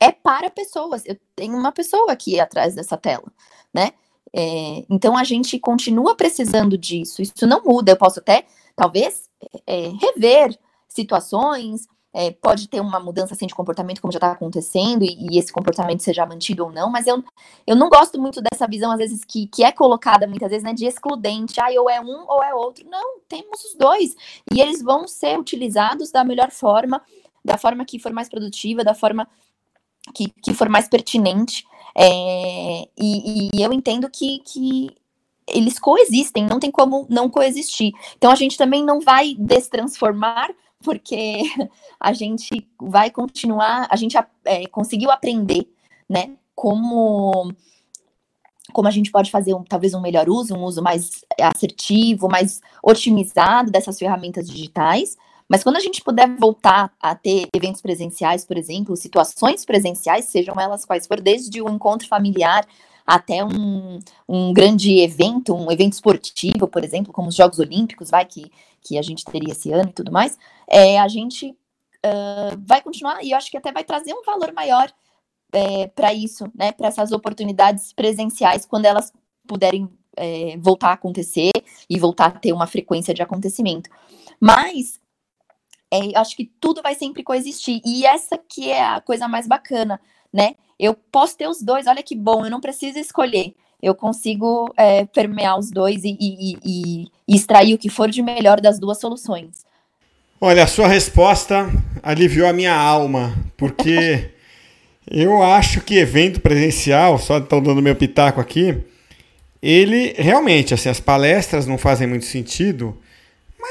É 0.00 0.10
para 0.10 0.50
pessoas. 0.50 1.04
Eu 1.04 1.18
tenho 1.34 1.56
uma 1.56 1.72
pessoa 1.72 2.12
aqui 2.12 2.38
atrás 2.40 2.74
dessa 2.74 2.96
tela, 2.96 3.30
né? 3.72 3.92
É, 4.32 4.84
então 4.90 5.16
a 5.16 5.22
gente 5.22 5.58
continua 5.58 6.16
precisando 6.16 6.76
disso. 6.76 7.22
Isso 7.22 7.46
não 7.46 7.62
muda. 7.62 7.92
Eu 7.92 7.96
posso 7.96 8.18
até, 8.18 8.44
talvez, 8.74 9.28
é, 9.66 9.88
rever 10.00 10.58
situações. 10.88 11.86
É, 12.16 12.30
pode 12.30 12.68
ter 12.68 12.80
uma 12.80 13.00
mudança 13.00 13.34
assim, 13.34 13.46
de 13.46 13.54
comportamento, 13.54 14.00
como 14.00 14.12
já 14.12 14.18
está 14.18 14.30
acontecendo, 14.30 15.02
e, 15.02 15.32
e, 15.32 15.36
esse 15.36 15.52
comportamento 15.52 16.00
seja 16.00 16.24
mantido 16.24 16.64
ou 16.64 16.70
não, 16.70 16.88
mas 16.88 17.08
eu, 17.08 17.24
eu 17.66 17.74
não 17.74 17.88
gosto 17.88 18.20
muito 18.20 18.40
dessa 18.40 18.68
visão, 18.68 18.92
às 18.92 18.98
vezes, 18.98 19.24
que, 19.24 19.48
que 19.48 19.64
é 19.64 19.72
colocada 19.72 20.24
muitas 20.24 20.48
vezes, 20.48 20.62
né, 20.62 20.72
de 20.72 20.86
excludente, 20.86 21.60
ah, 21.60 21.66
ou 21.76 21.90
é 21.90 22.00
um 22.00 22.24
ou 22.28 22.40
é 22.40 22.54
outro. 22.54 22.88
Não, 22.88 23.18
temos 23.28 23.64
os 23.64 23.74
dois, 23.74 24.14
e 24.52 24.60
eles 24.60 24.80
vão 24.80 25.08
ser 25.08 25.36
utilizados 25.40 26.12
da 26.12 26.22
melhor 26.22 26.52
forma 26.52 27.02
da 27.44 27.58
forma 27.58 27.84
que 27.84 27.98
for 27.98 28.12
mais 28.12 28.28
produtiva, 28.28 28.82
da 28.82 28.94
forma 28.94 29.28
que, 30.14 30.28
que 30.42 30.54
for 30.54 30.68
mais 30.68 30.88
pertinente. 30.88 31.64
É, 31.96 32.88
e, 32.96 33.50
e, 33.54 33.62
eu 33.62 33.72
entendo 33.72 34.10
que, 34.10 34.40
que 34.40 34.88
eles 35.46 35.78
coexistem, 35.78 36.46
não 36.46 36.58
tem 36.58 36.70
como 36.70 37.06
não 37.08 37.28
coexistir. 37.28 37.92
Então 38.16 38.30
a 38.30 38.34
gente 38.34 38.56
também 38.56 38.84
não 38.84 39.00
vai 39.00 39.34
destransformar, 39.38 40.50
porque 40.82 41.42
a 42.00 42.12
gente 42.12 42.68
vai 42.80 43.10
continuar, 43.10 43.86
a 43.90 43.96
gente 43.96 44.16
é, 44.44 44.66
conseguiu 44.66 45.10
aprender, 45.10 45.68
né? 46.08 46.36
Como 46.54 47.52
como 48.72 48.88
a 48.88 48.90
gente 48.90 49.10
pode 49.12 49.30
fazer 49.30 49.54
um, 49.54 49.62
talvez 49.62 49.94
um 49.94 50.00
melhor 50.00 50.28
uso, 50.28 50.56
um 50.56 50.64
uso 50.64 50.82
mais 50.82 51.24
assertivo, 51.40 52.28
mais 52.28 52.60
otimizado 52.82 53.70
dessas 53.70 53.96
ferramentas 53.98 54.48
digitais. 54.48 55.16
Mas 55.48 55.62
quando 55.62 55.76
a 55.76 55.80
gente 55.80 56.02
puder 56.02 56.28
voltar 56.36 56.92
a 57.00 57.14
ter 57.14 57.48
eventos 57.54 57.82
presenciais, 57.82 58.44
por 58.44 58.56
exemplo, 58.56 58.96
situações 58.96 59.64
presenciais, 59.64 60.26
sejam 60.26 60.54
elas 60.58 60.84
quais 60.84 61.06
for, 61.06 61.20
desde 61.20 61.60
um 61.60 61.68
encontro 61.68 62.08
familiar 62.08 62.66
até 63.06 63.44
um, 63.44 64.00
um 64.26 64.52
grande 64.52 65.00
evento, 65.00 65.54
um 65.54 65.70
evento 65.70 65.92
esportivo, 65.92 66.66
por 66.66 66.82
exemplo, 66.82 67.12
como 67.12 67.28
os 67.28 67.34
Jogos 67.34 67.58
Olímpicos, 67.58 68.10
vai 68.10 68.24
que, 68.24 68.50
que 68.80 68.98
a 68.98 69.02
gente 69.02 69.24
teria 69.24 69.52
esse 69.52 69.70
ano 69.70 69.90
e 69.90 69.92
tudo 69.92 70.10
mais, 70.10 70.38
é, 70.66 70.98
a 70.98 71.06
gente 71.08 71.50
uh, 71.50 72.58
vai 72.66 72.80
continuar 72.80 73.22
e 73.22 73.32
eu 73.32 73.36
acho 73.36 73.50
que 73.50 73.58
até 73.58 73.70
vai 73.70 73.84
trazer 73.84 74.14
um 74.14 74.24
valor 74.24 74.52
maior 74.54 74.90
é, 75.52 75.86
para 75.88 76.12
isso, 76.12 76.50
né? 76.54 76.72
Para 76.72 76.88
essas 76.88 77.12
oportunidades 77.12 77.92
presenciais, 77.92 78.64
quando 78.64 78.86
elas 78.86 79.12
puderem 79.46 79.88
é, 80.16 80.56
voltar 80.58 80.88
a 80.88 80.94
acontecer 80.94 81.52
e 81.88 81.98
voltar 81.98 82.26
a 82.26 82.30
ter 82.30 82.52
uma 82.52 82.66
frequência 82.66 83.14
de 83.14 83.22
acontecimento. 83.22 83.90
Mas 84.40 84.98
é, 85.94 86.18
acho 86.18 86.36
que 86.36 86.50
tudo 86.60 86.82
vai 86.82 86.94
sempre 86.94 87.22
coexistir. 87.22 87.80
E 87.84 88.04
essa 88.06 88.38
que 88.38 88.70
é 88.70 88.82
a 88.82 89.00
coisa 89.00 89.28
mais 89.28 89.46
bacana, 89.46 90.00
né? 90.32 90.54
Eu 90.78 90.94
posso 90.94 91.36
ter 91.36 91.48
os 91.48 91.62
dois, 91.62 91.86
olha 91.86 92.02
que 92.02 92.16
bom, 92.16 92.44
eu 92.44 92.50
não 92.50 92.60
preciso 92.60 92.98
escolher. 92.98 93.54
Eu 93.82 93.94
consigo 93.94 94.72
é, 94.76 95.04
permear 95.04 95.58
os 95.58 95.70
dois 95.70 96.04
e, 96.04 96.16
e, 96.18 96.58
e, 96.64 97.06
e 97.28 97.36
extrair 97.36 97.74
o 97.74 97.78
que 97.78 97.88
for 97.88 98.10
de 98.10 98.22
melhor 98.22 98.60
das 98.60 98.78
duas 98.78 98.98
soluções. 98.98 99.64
Olha, 100.40 100.64
a 100.64 100.66
sua 100.66 100.88
resposta 100.88 101.70
aliviou 102.02 102.48
a 102.48 102.52
minha 102.52 102.74
alma, 102.74 103.34
porque 103.56 104.30
Eu 105.10 105.42
acho 105.42 105.82
que 105.82 105.96
evento 105.96 106.40
presencial, 106.40 107.18
só 107.18 107.38
estão 107.38 107.62
dando 107.62 107.82
meu 107.82 107.94
pitaco 107.94 108.40
aqui, 108.40 108.76
ele 109.62 110.14
realmente, 110.16 110.72
assim, 110.72 110.88
as 110.88 111.00
palestras 111.00 111.66
não 111.66 111.76
fazem 111.76 112.06
muito 112.06 112.24
sentido, 112.24 112.96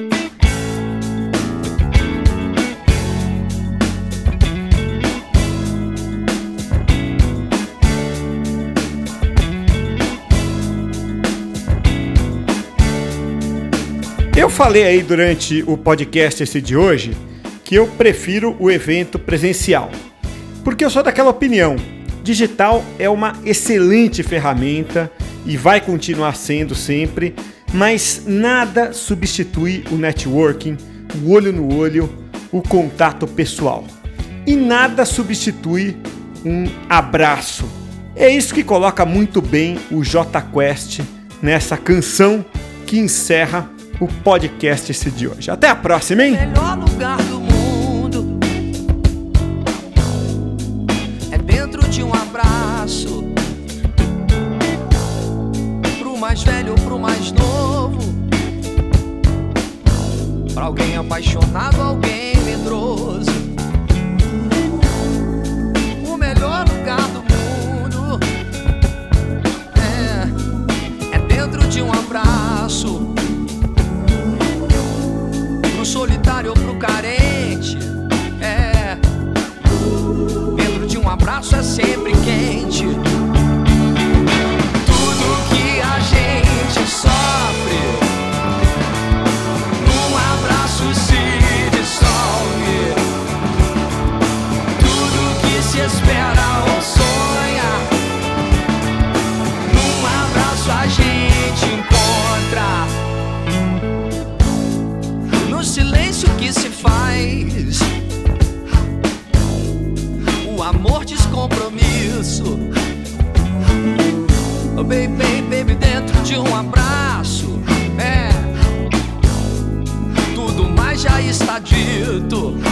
Eu 14.42 14.50
falei 14.50 14.82
aí 14.82 15.04
durante 15.04 15.62
o 15.68 15.76
podcast 15.76 16.42
esse 16.42 16.60
de 16.60 16.76
hoje 16.76 17.16
que 17.62 17.76
eu 17.76 17.86
prefiro 17.86 18.56
o 18.58 18.68
evento 18.68 19.16
presencial. 19.16 19.88
Porque 20.64 20.84
eu 20.84 20.90
sou 20.90 21.00
daquela 21.00 21.30
opinião. 21.30 21.76
Digital 22.24 22.84
é 22.98 23.08
uma 23.08 23.34
excelente 23.44 24.20
ferramenta 24.24 25.12
e 25.46 25.56
vai 25.56 25.80
continuar 25.80 26.34
sendo 26.34 26.74
sempre, 26.74 27.36
mas 27.72 28.24
nada 28.26 28.92
substitui 28.92 29.84
o 29.92 29.94
networking, 29.94 30.76
o 31.22 31.30
olho 31.30 31.52
no 31.52 31.72
olho, 31.76 32.12
o 32.50 32.60
contato 32.60 33.28
pessoal. 33.28 33.84
E 34.44 34.56
nada 34.56 35.04
substitui 35.04 35.96
um 36.44 36.64
abraço. 36.88 37.64
É 38.16 38.28
isso 38.28 38.52
que 38.52 38.64
coloca 38.64 39.06
muito 39.06 39.40
bem 39.40 39.78
o 39.88 40.02
J 40.02 40.42
Quest 40.42 40.98
nessa 41.40 41.76
canção 41.76 42.44
que 42.88 42.98
encerra 42.98 43.70
o 44.00 44.08
podcast 44.08 44.90
esse 44.90 45.10
de 45.10 45.28
hoje. 45.28 45.50
Até 45.50 45.68
a 45.68 45.76
próxima, 45.76 46.22
hein? 46.24 46.36
mais 56.32 56.44
velho 56.44 56.74
pro 56.76 56.98
mais 56.98 57.30
novo. 57.32 57.98
Pra 60.54 60.64
alguém 60.64 60.96
apaixonado, 60.96 61.82
alguém 61.82 62.36
medroso. 62.42 63.30
O 66.06 66.16
melhor 66.16 66.64
lugar 66.70 67.02
do 67.08 67.20
mundo 67.20 68.18
é, 69.76 71.16
é 71.16 71.18
dentro 71.18 71.68
de 71.68 71.82
um 71.82 71.92
abraço. 71.92 73.01
Solitário 75.92 76.48
ou 76.48 76.56
pro 76.56 76.74
carente. 76.78 77.76
É, 78.40 78.96
dentro 80.56 80.86
de 80.86 80.96
um 80.96 81.06
abraço 81.06 81.54
é 81.54 81.62
sempre 81.62 82.12
quente. 82.12 82.86
Dito. 122.32 122.71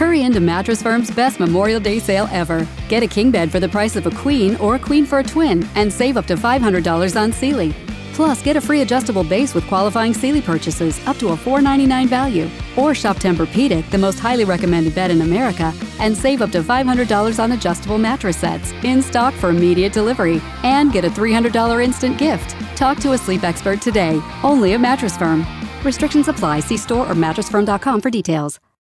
Hurry 0.00 0.22
into 0.22 0.40
Mattress 0.40 0.82
Firm's 0.82 1.10
best 1.10 1.38
Memorial 1.38 1.78
Day 1.78 1.98
sale 1.98 2.26
ever. 2.32 2.66
Get 2.88 3.02
a 3.02 3.06
king 3.06 3.30
bed 3.30 3.52
for 3.52 3.60
the 3.60 3.68
price 3.68 3.96
of 3.96 4.06
a 4.06 4.10
queen 4.10 4.56
or 4.56 4.76
a 4.76 4.78
queen 4.78 5.04
for 5.04 5.18
a 5.18 5.22
twin 5.22 5.62
and 5.74 5.92
save 5.92 6.16
up 6.16 6.24
to 6.28 6.36
$500 6.36 7.20
on 7.20 7.30
Sealy. 7.30 7.74
Plus, 8.14 8.42
get 8.42 8.56
a 8.56 8.62
free 8.62 8.80
adjustable 8.80 9.24
base 9.24 9.52
with 9.54 9.66
qualifying 9.66 10.14
Sealy 10.14 10.40
purchases 10.40 11.06
up 11.06 11.18
to 11.18 11.28
a 11.28 11.36
499 11.36 12.08
value. 12.08 12.48
Or 12.78 12.94
shop 12.94 13.18
Tempur-Pedic, 13.18 13.90
the 13.90 13.98
most 13.98 14.18
highly 14.18 14.46
recommended 14.46 14.94
bed 14.94 15.10
in 15.10 15.20
America, 15.20 15.70
and 15.98 16.16
save 16.16 16.40
up 16.40 16.50
to 16.52 16.62
$500 16.62 17.38
on 17.38 17.52
adjustable 17.52 17.98
mattress 17.98 18.38
sets 18.38 18.72
in 18.82 19.02
stock 19.02 19.34
for 19.34 19.50
immediate 19.50 19.92
delivery. 19.92 20.40
And 20.62 20.94
get 20.94 21.04
a 21.04 21.10
$300 21.10 21.84
instant 21.84 22.16
gift. 22.16 22.56
Talk 22.74 22.96
to 23.00 23.12
a 23.12 23.18
sleep 23.18 23.44
expert 23.44 23.82
today, 23.82 24.18
only 24.42 24.72
at 24.72 24.80
Mattress 24.80 25.18
Firm. 25.18 25.44
Restrictions 25.84 26.28
apply. 26.28 26.60
See 26.60 26.78
store 26.78 27.06
or 27.06 27.14
mattressfirm.com 27.14 28.00
for 28.00 28.08
details. 28.08 28.60